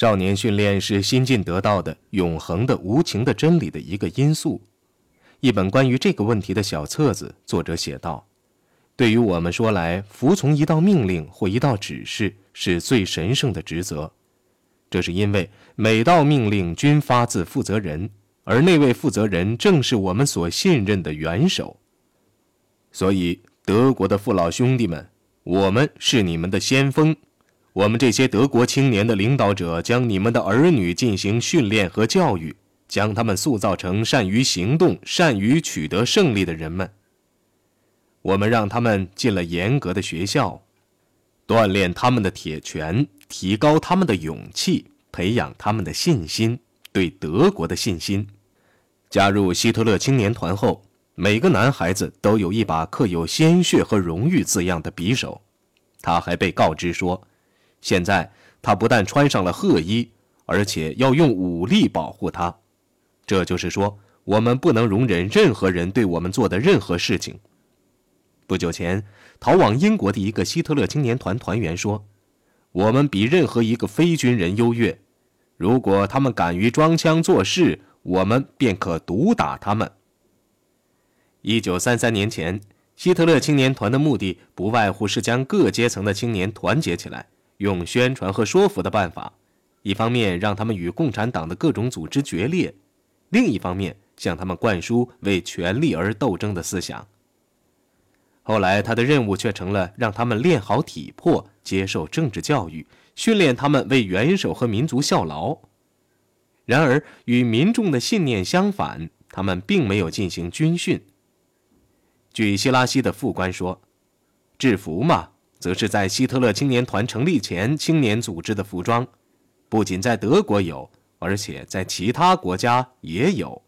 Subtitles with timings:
[0.00, 4.58] 少年训练是新近得到的永恒的无情的真理的一个因素。
[5.40, 8.26] 一本关于这个问题的小册子，作者写道
[8.96, 14.10] ：“对于我们说来，服从一道命令或一道指示是最神圣的职责。
[14.88, 18.08] 这是因为每道命令均发自负责人，
[18.44, 21.78] 而那位负责人正是我们所信任的元首。
[22.90, 25.10] 所以，德国的父老兄弟们，
[25.42, 27.14] 我们是你们的先锋。”
[27.72, 32.56] 我们这些德国青年的领导者将你们的儿女进行训练和教育，
[32.88, 36.90] 将他们塑造成善于行动、善于取得胜利的人们。
[38.22, 40.60] 我们让他们进了严格的学校，
[41.46, 46.58] 锻炼他们的铁拳，提高他们的勇气，培养他们的信心，
[46.90, 48.26] 对德国的信心。
[49.08, 50.82] 加入希特勒青年团后，
[51.14, 55.40] 每个男孩子都有一把刻有鲜血和荣誉字样的匕首。
[56.02, 57.22] 他还被告知说。
[57.80, 60.10] 现在他不但穿上了褐衣，
[60.46, 62.54] 而且要用武力保护他。
[63.26, 67.38] 这就是说，我们不能容忍任何人对我们做的任何事情。
[68.46, 69.04] 不久前，
[69.38, 72.04] 逃往英国的一个希特勒青年团团员说
[72.72, 74.98] ：“我们比任何一个非军人优越。
[75.56, 79.92] 如果他们敢于装腔作势，我们便可毒打他们。”
[81.42, 82.60] 一九三三年前，
[82.96, 87.29] 希特勒青年团的目的不外乎是将各阶层的青年团结起来。
[87.60, 89.34] 用宣传和说服的办法，
[89.82, 92.74] 一方面让他们与共产党的各种组织决裂，
[93.28, 97.06] 另一方面向他们灌输为权力而斗争的思想。
[98.42, 105.58] 后来，他的任务却成了让他们练好体魄，接受政治教育，训练他们为元首和民族效劳。
[106.64, 110.98] 然而，与民众的信念相反，他们并没有进行军训。
[112.32, 113.82] 据希拉西的副官说
[114.56, 115.29] ：“制服嘛。”
[115.60, 119.06] 则是在希特勒青年团成立前，青年组织的服装，
[119.68, 123.62] 不仅在德国有，而且在其他国家也有。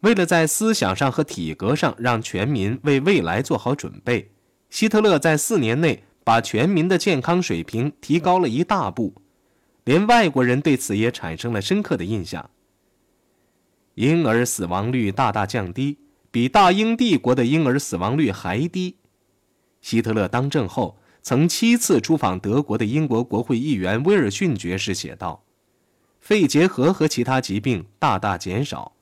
[0.00, 4.30] 为了在思想上和体格上让全民为未来做好准备，
[4.70, 9.20] 希特勒在四年内把全民的健康水平提高了一大步，
[9.82, 12.48] 连外国人对此也产生了深刻的印象。
[13.96, 15.98] 婴儿死亡率大大降低，
[16.30, 18.98] 比大英帝国的婴儿死亡率还低。
[19.80, 25.44] 希特勒当政后，曾七次出访德国的英国国会议员威尔逊爵士写道
[26.20, 28.92] ：“肺结核和其他疾病大大减少，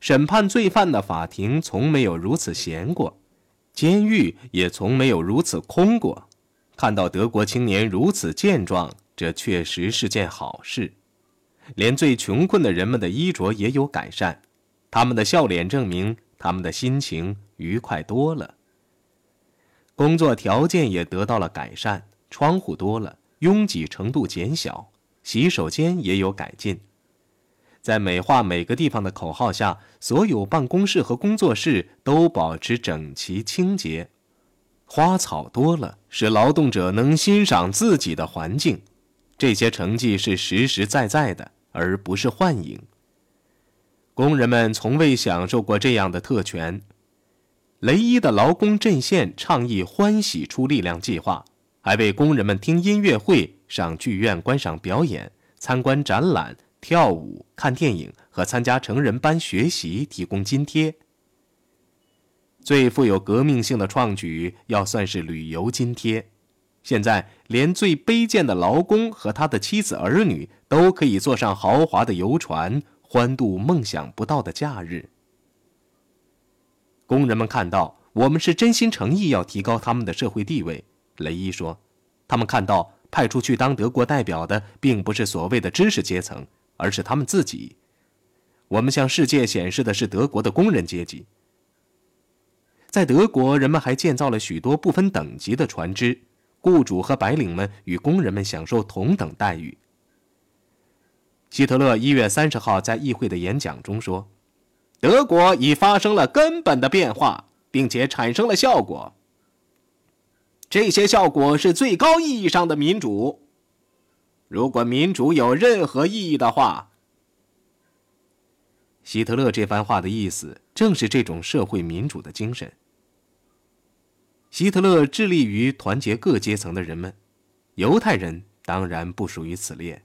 [0.00, 3.18] 审判罪犯的法庭从没有如此闲过，
[3.72, 6.28] 监狱也从没有如此空过。
[6.76, 10.92] 看到德国青年如此健壮，这确实是件好事。
[11.74, 14.42] 连最穷困的人们的衣着也有改善，
[14.90, 18.54] 他们的笑脸证明他们的心情愉快多了。”
[19.98, 24.92] 工作条件也得到了改善，窗户多了，拥挤程度减小，
[25.24, 26.78] 洗手间也有改进。
[27.82, 34.08] 在美化每个地方的口号下，所有办公室和工作室都保持整齐清洁。
[34.84, 38.80] 花草多了，使劳动者能欣赏自己的环境。
[39.36, 42.80] 这些成绩是实实在在的，而不是幻影。
[44.14, 46.80] 工人们从未享受过这样的特权。
[47.80, 51.44] 雷伊的劳工阵线倡议“欢喜出力量”计划，
[51.80, 60.92] 还为工人们听音乐会、上剧院观赏表演、参观展览、跳舞、看电影和参加成人班学习提供津贴。
[62.64, 66.30] 最富有革命性的创举要算是旅游津贴，
[66.82, 75.10] 现在连最卑贱的劳工和他的妻子儿女都可以坐上豪华的游船，欢度梦想不到的假日。
[77.08, 80.84] 工人们看到我们是真心诚意要提高他们的社会地位，
[81.16, 81.80] 雷伊说
[82.28, 86.46] ：“他们看到派出去当德国代表的并不是所谓的知识阶层，
[86.76, 87.76] 而是他们自己。
[88.68, 91.24] 我们向世界显示的是德国的工人阶级。
[92.90, 96.20] 在德国，人们还建造了许多不分等级的船只，
[96.60, 99.78] 雇主和白领们与工人们享受同等待遇。”
[101.48, 104.28] 希特勒一月三十号在议会的演讲中说。
[105.00, 109.14] 德国已发生了根本的变化，并且产生了效果。
[110.68, 113.42] 这些效果是最高意义上的民主。
[114.48, 116.90] 如果民主有任何意义的话，
[119.04, 122.72] 希特勒这番话的意思正是这种社会民主的精神。
[124.50, 127.14] 希特勒致力于团结各阶层的人们，
[127.76, 130.02] 犹太人当然不属于此列。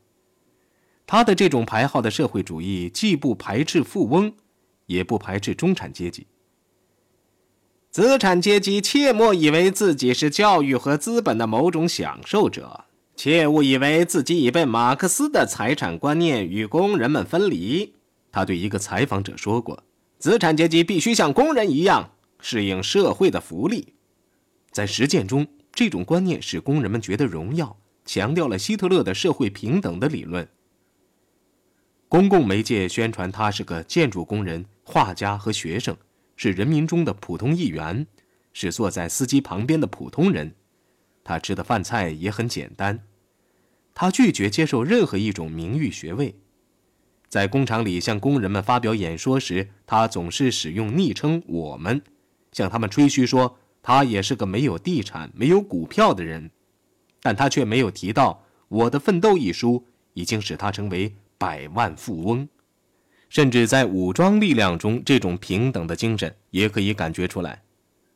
[1.05, 4.33] 他的这种排号的社会主义既不排斥富翁。
[4.85, 6.27] 也不排斥中产阶级。
[7.89, 12.85] 资产阶级切莫以为自己是教育和资本的某种享受者，
[13.15, 17.93] 切勿以为自己已被马克思的财产观念与工人们分离。
[18.31, 19.83] 他对一个采访者说过
[20.17, 22.09] ：“资产阶级必须像工人一样
[22.39, 23.93] 适应社会的福利。”
[24.73, 30.47] 在实践中，这种观念使工人们觉得荣耀，强调了希特勒的社会平等的理论。
[32.09, 35.97] 公共媒介宣传他是个建筑工人、画家和学生，
[36.35, 38.05] 是人民中的普通一员，
[38.53, 40.53] 是坐在司机旁边的普通人。
[41.23, 42.99] 他吃的饭菜也很简单。
[43.95, 46.35] 他拒绝接受任何一种名誉学位。
[47.27, 52.03] 在工厂里向工人们发表演说时，他总是使用昵称“我们”，
[52.53, 56.51] 向他们吹嘘说他也是个没有地产、没有股票的人。
[57.19, 62.47] 但他却没有提到《我的奋斗》一书已经使他成为百万富翁。
[63.33, 67.63] 甚至在武装力量中，这种平等的精神也可以感觉出来。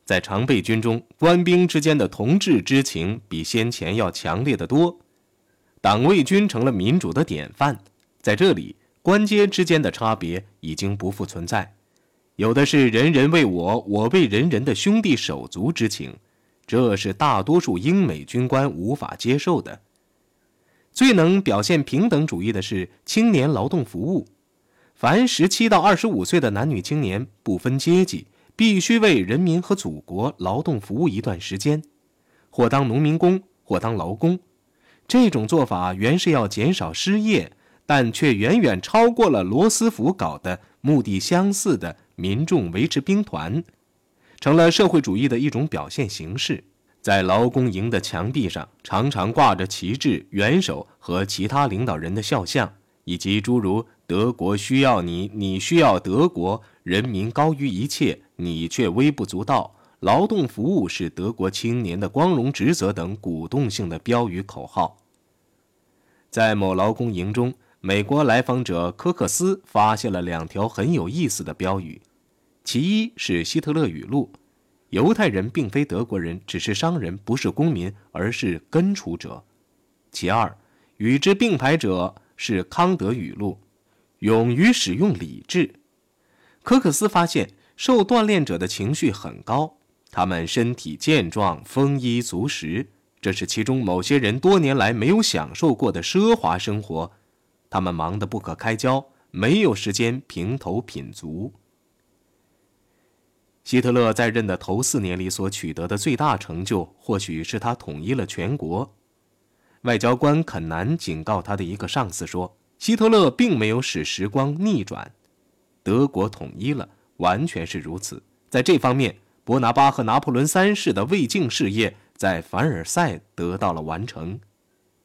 [0.06, 5.00] 在常备军中，官兵之间的同志之情比先前要强烈的多。
[5.81, 7.80] 党卫军成了民主的典范，
[8.22, 8.75] 在这里。
[9.02, 11.74] 官阶之间的差别已经不复存在，
[12.36, 16.13] 有的是人人为我，我为人人的兄弟手足之情，
[16.68, 19.81] 这是大多数英美军官无法接受的。
[20.92, 24.28] 最能表现平等主义的是青年劳动服务，
[24.98, 31.84] 凡十七到二十五岁的男女青年，不分阶级，必须为人民和祖国劳动服务一段时间，
[32.50, 34.40] 或当农民工，或当劳工。
[35.08, 37.52] 这种做法原是要减少失业。
[37.90, 43.64] 但却远远超过了罗斯福搞的目的相似的民众维持兵团，
[44.42, 46.66] 成了社会主义的一种表现形式。
[47.00, 52.74] 在劳工营的墙壁上，常常挂着旗帜、元首和其他领导人的肖像，
[53.06, 64.98] 以及诸如“德国需要你，你需要德国”“人民高于一切，你却微不足道”“劳动服务是德国青年的光荣职责”等鼓动性的标语口号。
[66.31, 67.54] 在某劳工营中。
[67.80, 72.01] 美国来访者科克斯发现了两条很有意思的标语，
[72.63, 74.31] 其一是希特勒语录
[74.89, 79.42] ：“犹太人并非德国人，只是商人，不是公民，而是根除者。”
[80.12, 80.57] 其二，
[80.98, 83.60] 与之并排者是康德语录
[84.19, 85.75] ：“勇于使用理智。”
[86.64, 89.78] 科克斯发现，受锻炼者的情绪很高，
[90.12, 92.88] 他们身体健壮，丰衣足食，
[93.22, 97.12] 这是其中某些人多年来没有享受过的奢华生活。
[97.69, 101.54] 他们忙得不可开交，没有时间评头品足。
[103.63, 108.96] 希特勒在任的头四年里所取得的最大成就，或许是他统一了全国。
[109.81, 115.12] 外交官肯南警告他的一个上司说：“希特勒并没有使时光逆转，
[115.83, 118.24] 德国统一了，完全是如此。
[118.50, 124.39] 在这方面，伯拿巴和拿破仑三世的未竟事业在凡尔赛得到了完成。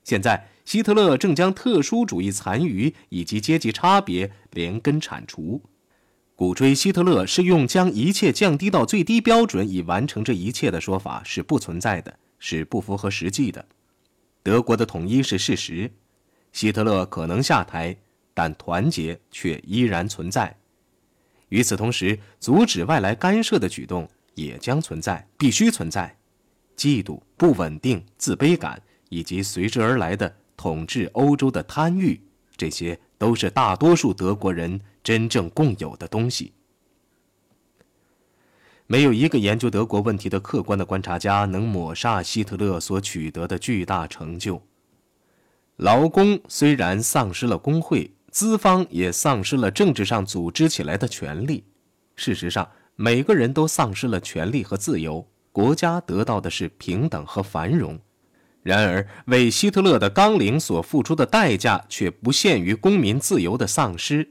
[0.04, 5.60] 现在。”希特勒正将特殊主义残余以及阶级差别连根铲除，
[6.36, 13.66] 鼓吹希特勒是用将一切降低到最低标准以完成这一切的说法是不存在的，是不符合实际的。
[14.44, 15.90] 德国的统一是事实，
[16.52, 17.96] 希特勒可能下台，
[18.34, 20.56] 但团结却依然存在。
[21.48, 26.16] 与此同时，阻止外来干涉的举动也将存在，必须存在。
[26.76, 30.34] 嫉妒、不稳定、自卑感以及随之而来的。
[30.54, 32.20] 统治欧洲的贪欲，
[32.56, 36.52] 这些都是大多数德国人真正共有的东西。
[38.86, 44.62] 没有一个研究德国问题的客观的观察家能抹杀希特勒所取得的巨大成就。
[45.76, 51.64] 劳工虽然丧失了工会，资方也丧失了政治上组织起来的权利。
[52.14, 57.98] 事实上，每个人都丧失了权利和自由，国家得到的是平等和繁荣。
[58.62, 64.30] 然而，为希特勒的纲领所付出的代价却不限于公民自由的丧失。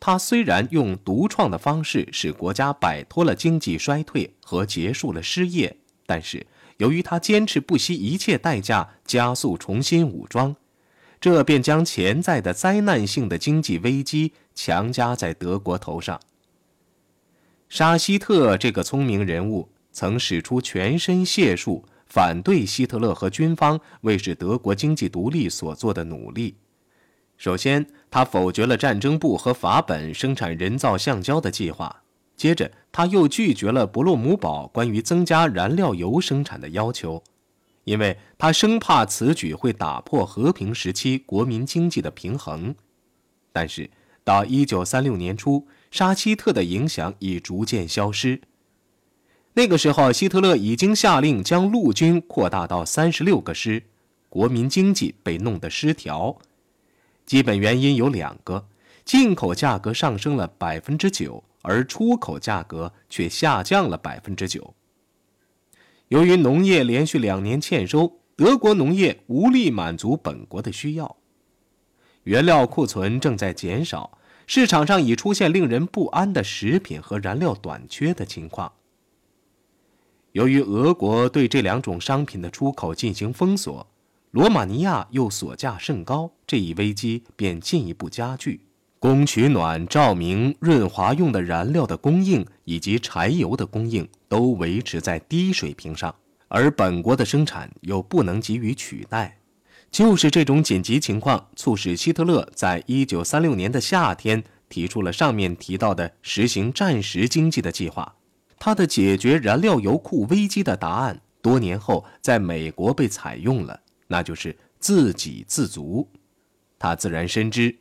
[0.00, 5.76] 他虽然用独创的方式使国家摆脱了经济衰退和结束了失业，
[6.06, 6.46] 但是
[6.78, 10.54] 由于他坚持不惜一切代价加速重新武装，
[11.20, 16.20] 这便将潜在的灾难性的经济危机强加在德国头上。
[17.68, 21.84] 沙希特这个聪明人物曾使出全身解数。
[22.08, 26.54] 反对希特勒和军方为使德国经济独立所做的努力。
[27.36, 31.88] 首先，他否决了战争部和法本生产人造橡胶的计划；
[32.36, 37.22] 接着，他又拒绝了伯洛姆堡关于增加燃料油生产的要求，
[37.86, 42.74] 因为他生怕此举会打破和平时期国民经济的平衡。
[43.52, 43.88] 但是，
[44.24, 48.40] 到1936年初，沙希特的影响已逐渐消失。
[49.54, 53.84] 那个时候，希特勒已经下令将陆军扩大到三十六个师，
[54.28, 56.36] 国民经济被弄得失调。
[57.24, 58.66] 基本原因有两个：
[59.04, 64.74] 进口价格上升了百分之九，而出口价格却下降了百分之九。
[66.08, 71.16] 由于农业连续两年欠收，德国农业无力满足本国的需要，
[72.22, 78.72] 原料库存正在减少，市场上已出现令人不安的食品和燃料短缺的情况。
[80.32, 83.86] 由于俄国对这两种商品的出口进行封锁，
[84.30, 88.65] 罗马尼亚又锁价甚高，这一危机便进一步加剧。
[88.98, 96.14] 供取暖、照明、润滑用的燃料的供应以及柴油的供应都维持在低水平上，
[96.48, 99.38] 而本国的生产又不能给予取代。
[99.90, 108.16] 就是这种紧急情况，促使希特勒在一九三六年的夏天提出了上面提到的实行战时经济的计划。
[108.58, 116.10] 他的解决燃料油库危机的答案，多年后在美国被采用了，那就是自给自足。
[116.78, 117.74] 他自然深知，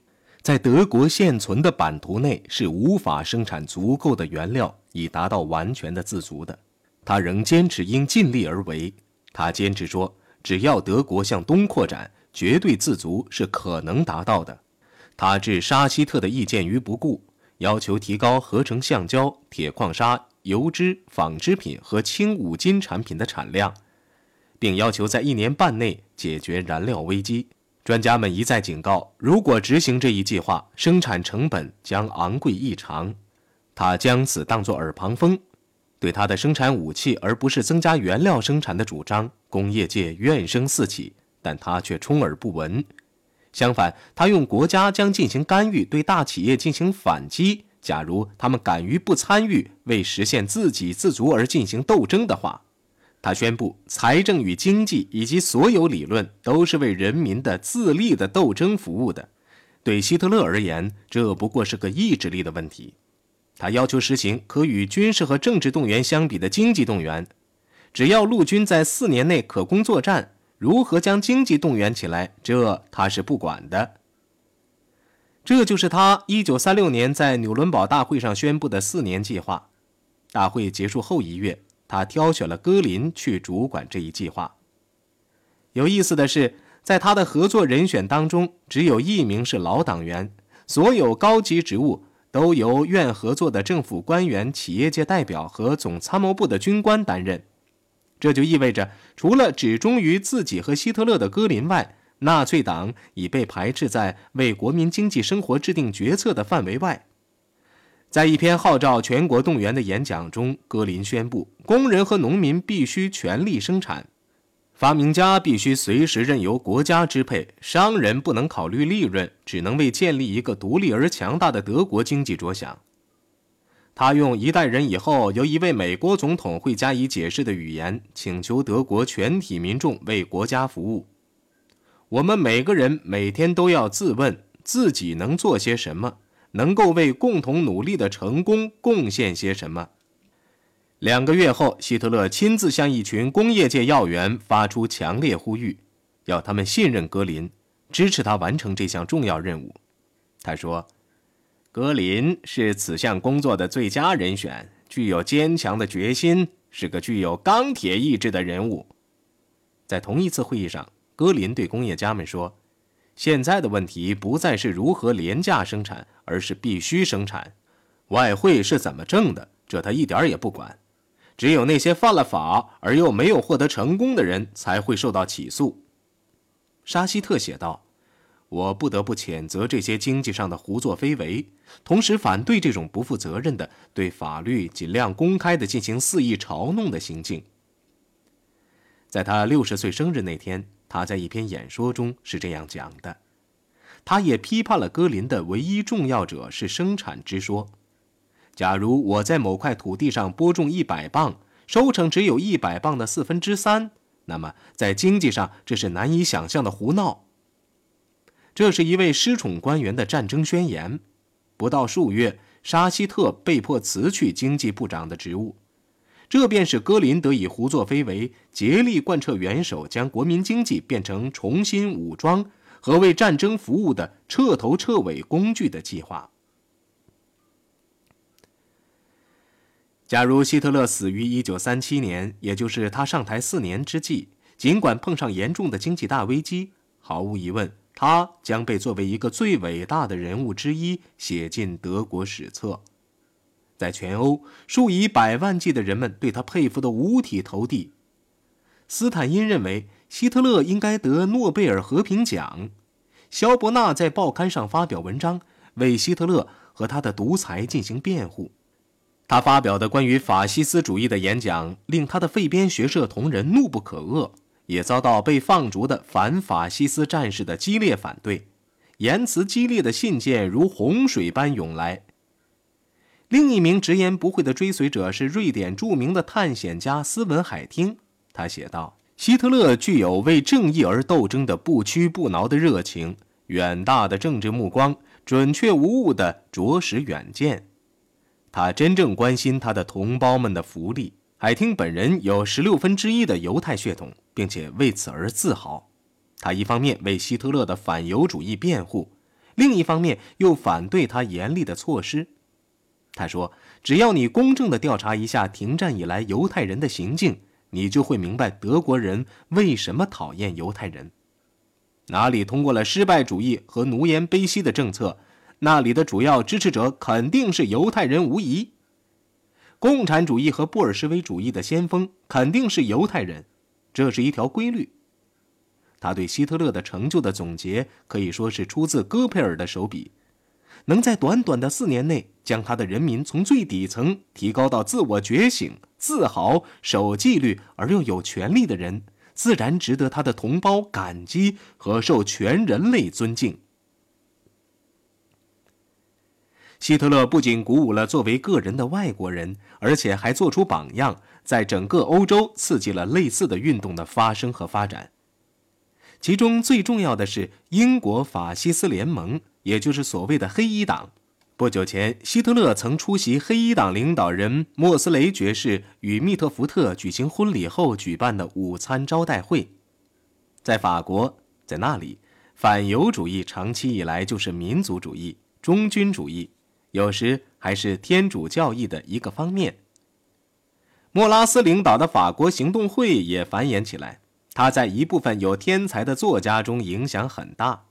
[0.45, 6.55] 在德国现存的版图内是无法生产足够的原料以达到完全的自足的。
[7.03, 8.93] 他仍坚持应尽力而为。
[9.33, 14.59] 他坚持说，只要德国向东扩展，绝对自足是可能达到的。
[15.17, 17.23] 他置沙希特的意见于不顾，
[17.57, 20.27] 要求提高合成橡胶、铁矿砂。
[20.43, 23.73] 油脂、纺织品和轻五金产品的产量，
[24.59, 27.47] 并要求在一年半内解决燃料危机。
[27.85, 33.13] 专家们一再警告，如果执行这一计划，生产成本将昂贵异常。
[33.75, 35.37] 他将此当作耳旁风。
[35.99, 41.13] 对他的生产武器而不是增加原料生产的主张，工业界怨声四起，
[41.43, 42.83] 但他却充耳不闻。
[43.53, 47.65] 相反，他用国家将进行干预，对大企业进行反击。
[47.81, 52.63] 假如他们敢于不参与，为实现自给自足而进行斗争的话，
[53.25, 59.29] 他宣布，财政与经济以及所有理论都是为人民的自立的斗争服务的。
[59.81, 62.93] 对希特勒而言，这不过是个意志力的问题。
[63.57, 67.25] 他要求实行可与军事和政治动员相比的经济动员，
[67.91, 73.95] 只要陆军在四年内可供作战，如何将经济动员起来，这他是不管的。
[75.43, 79.69] 这就是他一九三六年在纽伦堡大会上宣布的四年计划。
[80.31, 84.55] 大会结束后一月，他挑选了戈林去主管这一计划。
[85.73, 90.31] 有意思的是，在他的合作人选当中，只有一名是老党员，
[90.67, 97.43] 所有高级职务都由愿合作的政府官员、企业界代表和总参谋部的军官担任。
[98.19, 107.05] 这就意味着，除了只忠于自己和希特勒的戈林外，纳粹党已被排斥在为国民经济生活制定决策的范围外。
[108.15, 114.07] 在一篇号召全国动员的演讲中，戈林宣布：工人和农民必须全力生产，
[114.73, 122.79] 发明家必须随时任由国家支配，商人不能考虑利润，只能为建立一个独立而强大的德国经济着想。
[123.93, 131.05] 他用一代人以后由一位美国总统会加以解释的语言，请求德国全体民众为国家服务。
[132.07, 136.19] 我们每个人每天都要自问自己能做些什么，
[136.55, 139.89] 能够为共同努力的成功贡献些什么。
[140.99, 145.77] 两个月后，希特勒亲自向一群工业界要员发出强烈呼吁，
[146.25, 147.49] 要他们信任格林，
[147.91, 149.75] 支持他完成这项重要任务。
[150.41, 150.87] 他说
[151.71, 158.85] ：“格林是此项工作的最佳人选，具有坚强的决心，是个具有钢铁意志的人物。”
[159.85, 160.87] 在同一次会议上。
[161.17, 162.57] 格林对工业家们说
[163.15, 167.53] ：“现在的问题不再是如何廉价生产，而是必须生产。
[168.09, 170.79] 外汇是怎么挣的，这他一点也不管。
[171.37, 175.83] 只有那些犯了法而又没有获得成功的人才会受到起诉。”
[176.83, 177.85] 沙希特写道
[178.49, 181.49] ：“我不得不谴责这些经济上的胡作非为，
[181.83, 187.43] 同时反对这种不负责任的对法律尽量公开的进行肆意嘲弄的行径。”
[189.07, 190.67] 在他六十岁生日那天。
[190.87, 193.17] 他在一篇演说中是这样讲的，
[194.03, 197.67] 他也批判了戈林的唯一重要者是生产之说。
[198.55, 203.91] 假如我在某块土地上播种一百磅，收成只有一百磅的四分之三，
[204.25, 207.25] 那么在经济上这是难以想象的胡闹。
[208.53, 211.01] 这是一位失宠官员的战争宣言。
[211.57, 215.57] 不到数月，沙希特被迫辞去经济部长的职务。
[216.27, 222.49] 这便是戈林得以胡作非为，竭力贯彻元首将国民经济变成重新武装
[222.81, 226.29] 和为战争服务的彻头彻尾工具的计划。
[230.07, 242.81] 假如希特勒死于一九三七年，也就是他上台四年之际，尽管碰上严重的经济大危机，毫无疑问，他将被作为一个最伟大的人物之一写进德国史册。
[243.77, 247.91] 在全欧，数以百万计的人们对他佩服得五体投地。
[248.87, 252.69] 斯坦因认为希特勒应该得诺贝尔和平奖。
[253.31, 255.41] 肖伯纳在报刊上发表文章，
[255.73, 258.51] 为希特勒和他的独裁进行辩护。
[259.27, 264.31] 他发表的关于法西斯主义的演讲，令他的废边学社同仁怒不可遏，
[264.67, 268.47] 也遭到被放逐的反法西斯战士的激烈反对。
[268.99, 272.03] 言辞激烈的信件如洪水般涌来。
[273.29, 277.97] 另一名直言不讳的追随者是瑞典著名的探险家斯文海汀。
[278.31, 283.17] 他写道：“希特勒具有为正义而斗争的不屈不挠的热情，
[283.47, 287.67] 远大的政治目光，准确无误的着实远见。
[288.51, 291.13] 他真正关心他的同胞们的福利。
[291.37, 295.89] 海汀本人有十六分之一的犹太血统，并且为此而自豪。
[296.39, 299.11] 他一方面为希特勒的反犹主义辩护，
[299.55, 302.27] 另一方面又反对他严厉的措施。”
[303.15, 311.11] 他说：“只要你公正地调查一下停战以来犹太人的行径，你就会明白德国人为什么讨厌犹太人。
[312.07, 315.17] 哪里通过了失败主义和奴颜卑膝的政策，
[315.59, 318.73] 那里的主要支持者肯定是犹太人无疑。
[319.79, 323.45] 共产主义和布尔什维主义的先锋肯定是犹太人，
[323.93, 324.91] 这是一条规律。”
[326.01, 330.11] 他对希特勒的成就的总结可以说是出自戈培尔的手笔。
[330.85, 343.59] 能在短短的四年内将他的人民从最底层提高到自我觉醒、自豪、守纪律而又有权利的人，自然值得他的同胞感激和受全人类尊敬。
[346.79, 355.11] 希特勒不仅鼓舞了作为个人的外国人，而且还做出榜样，在整个欧洲刺激了类似的运动的发生和发展。
[356.19, 359.41] 其中最重要的是英国法西斯联盟。
[359.65, 361.11] 也就是所谓的黑衣党。
[361.57, 369.69] 不久前，希特勒曾出席黑衣党领导人莫斯雷爵士与密特福特举行婚礼后举办的午餐招待会。
[370.61, 372.19] 在法国，在那里，
[372.55, 376.49] 反犹主义长期以来就是民族主义、忠君主义，
[376.91, 379.77] 有时还是天主教义的一个方面。
[381.11, 384.19] 莫拉斯领导的法国行动会也繁衍起来，
[384.53, 387.84] 他在一部分有天才的作家中影响很大。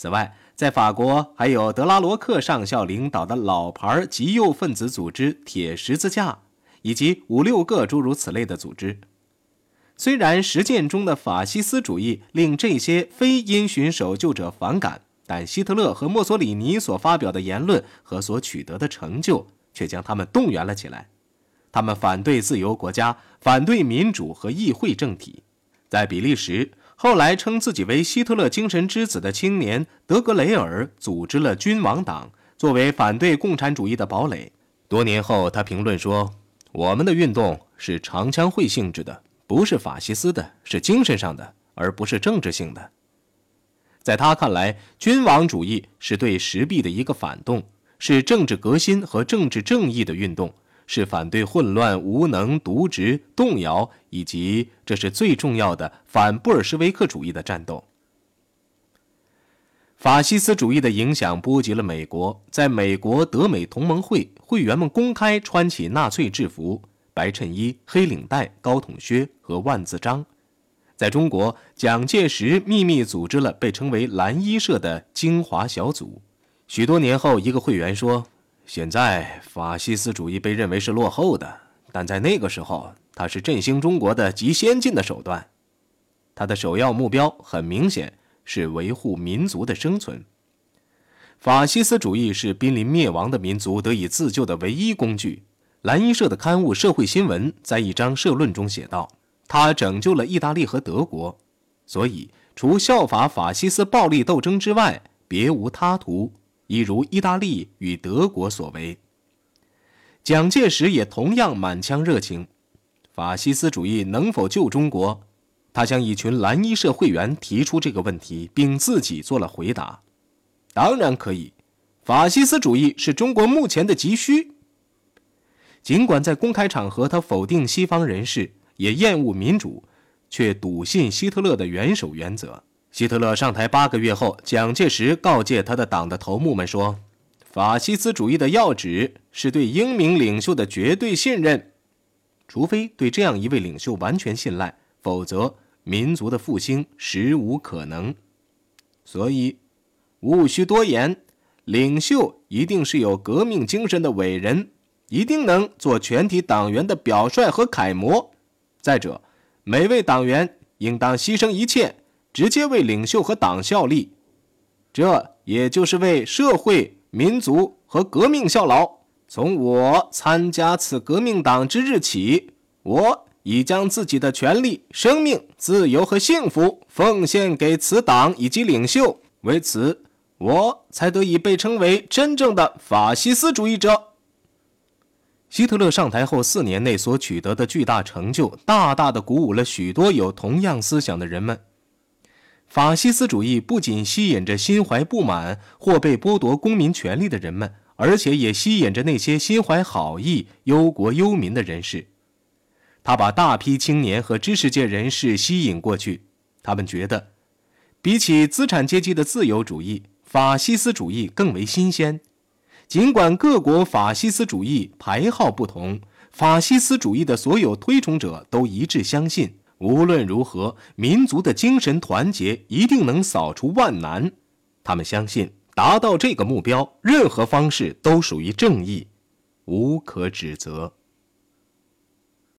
[0.00, 6.38] 此外，在法国还有德拉罗克上校领导的老牌极右分子组织“铁十字架”，
[6.80, 8.98] 以及五六个诸如此类的组织。
[9.98, 21.10] 虽然实践中的法西斯主义令这些非因循守旧者反感，但希特勒和墨索里尼所发表的言论和所取得的成就却将他们动员了起来。
[21.70, 25.42] 他们反对自由国家，反对民主和议会政体。
[25.90, 26.70] 在比利时。
[27.02, 34.52] 后来称自己为希特勒精神之子的青年德格雷尔组织了君王党，作为反对共产主义的堡垒。
[34.86, 36.30] 多年后，他评论说
[36.72, 42.90] ：“我们的运动是长枪会性质的，不是法西斯的，是精神上的，而不是政治性的。”
[44.04, 47.62] 在他看来，君王主义是对时弊的一个反动，
[47.98, 50.52] 是政治革新和政治正义的运动。
[50.92, 57.84] 是反对混乱、无能、渎职、动摇，以及这是最重要的反布尔什维克主义的战斗。
[59.96, 66.82] 法西斯主义的影响波及了美国，在美国德美同盟会会员们公开穿起纳粹制服，
[67.14, 70.26] 白衬衣、黑领带、高筒靴和万字章。
[70.96, 76.20] 在中国，蒋介石秘密组织了被称为“蓝衣社”的精华小组。
[76.66, 78.26] 许多年后，一个会员说。
[78.72, 81.58] 现在法西斯主义被认为是落后的，
[81.90, 85.44] 但在那个时候，它是振兴中国的极先进的手段。
[86.36, 90.24] 它的首要目标很明显是维护民族的生存。
[91.40, 95.42] 法西斯主义是濒临灭亡的民族得以自救的唯一工具。
[95.82, 99.10] 蓝衣社的刊物《社会新闻》在一张社论中写道
[99.48, 101.36] ：“它拯救了意大利和德国，
[101.86, 106.32] 所以除效法法西斯暴力斗争之外，别无他途。”
[106.70, 108.96] 一如意大利与德国所为，
[110.22, 112.46] 蒋介石也同样满腔热情。
[113.12, 115.20] 法西斯主义能否救中国？
[115.72, 120.00] 他向一群蓝衣社会员提出这个问题，并自己做了回答
[120.72, 121.52] ：“当然可以。
[122.04, 124.52] 法西斯主义是中国目前的急需。”
[125.82, 129.82] 尽管在公开场合他否定西方人士，也厌恶民主，
[130.28, 132.62] 却笃信希特勒的元首原则。
[132.90, 136.98] 希特勒上台八个月后，蒋介石告诫他的党的头目们说
[137.50, 141.72] ：“法西斯主义的要旨是对英明领袖的绝对信任，
[142.48, 148.12] 除非对这样一位领袖完全信赖，否则民族的复兴实无可能。
[149.04, 149.58] 所以，
[150.20, 151.16] 毋需多言，
[151.64, 154.70] 领袖一定是有革命精神的伟人，
[155.10, 158.32] 一定能做全体党员的表率和楷模。
[158.80, 159.22] 再者，
[159.62, 161.94] 每位党员应当牺牲一切，
[162.32, 164.12] 直接为领袖和党效力，
[164.92, 168.98] 这也就是为社会、民族和革命效劳。
[169.26, 172.50] 从我参加此革命党之日起，
[172.82, 180.02] 我已将自己的权利、生命、自由和幸福奉献给此党以及领袖，为此，
[180.38, 184.08] 我才得以被称为真正的法西斯主义者。
[185.48, 191.58] 希特勒上台后四年内所取得的巨大成就，大大的鼓舞了许多有同样思想的人们。
[192.70, 202.06] 法西斯主义不仅吸引着心怀不满或被剥夺公民权利的人们，而且也吸引着那些心怀好意、忧国忧民的人士。
[203.02, 206.26] 他把大批青年和知识界人士吸引过去，
[206.62, 207.32] 他们觉得，
[208.00, 212.20] 比起资产阶级的自由主义，法西斯主义更为新鲜。
[212.86, 224.30] 尽管各国法西斯主义排号不同，法西斯主义的所有推崇者都一致相信，无论如何，民族的精神团结一定能扫除万难。
[224.84, 229.06] 他们相信，达到这个目标，任何方式都属于正义，
[229.64, 230.92] 无可指责。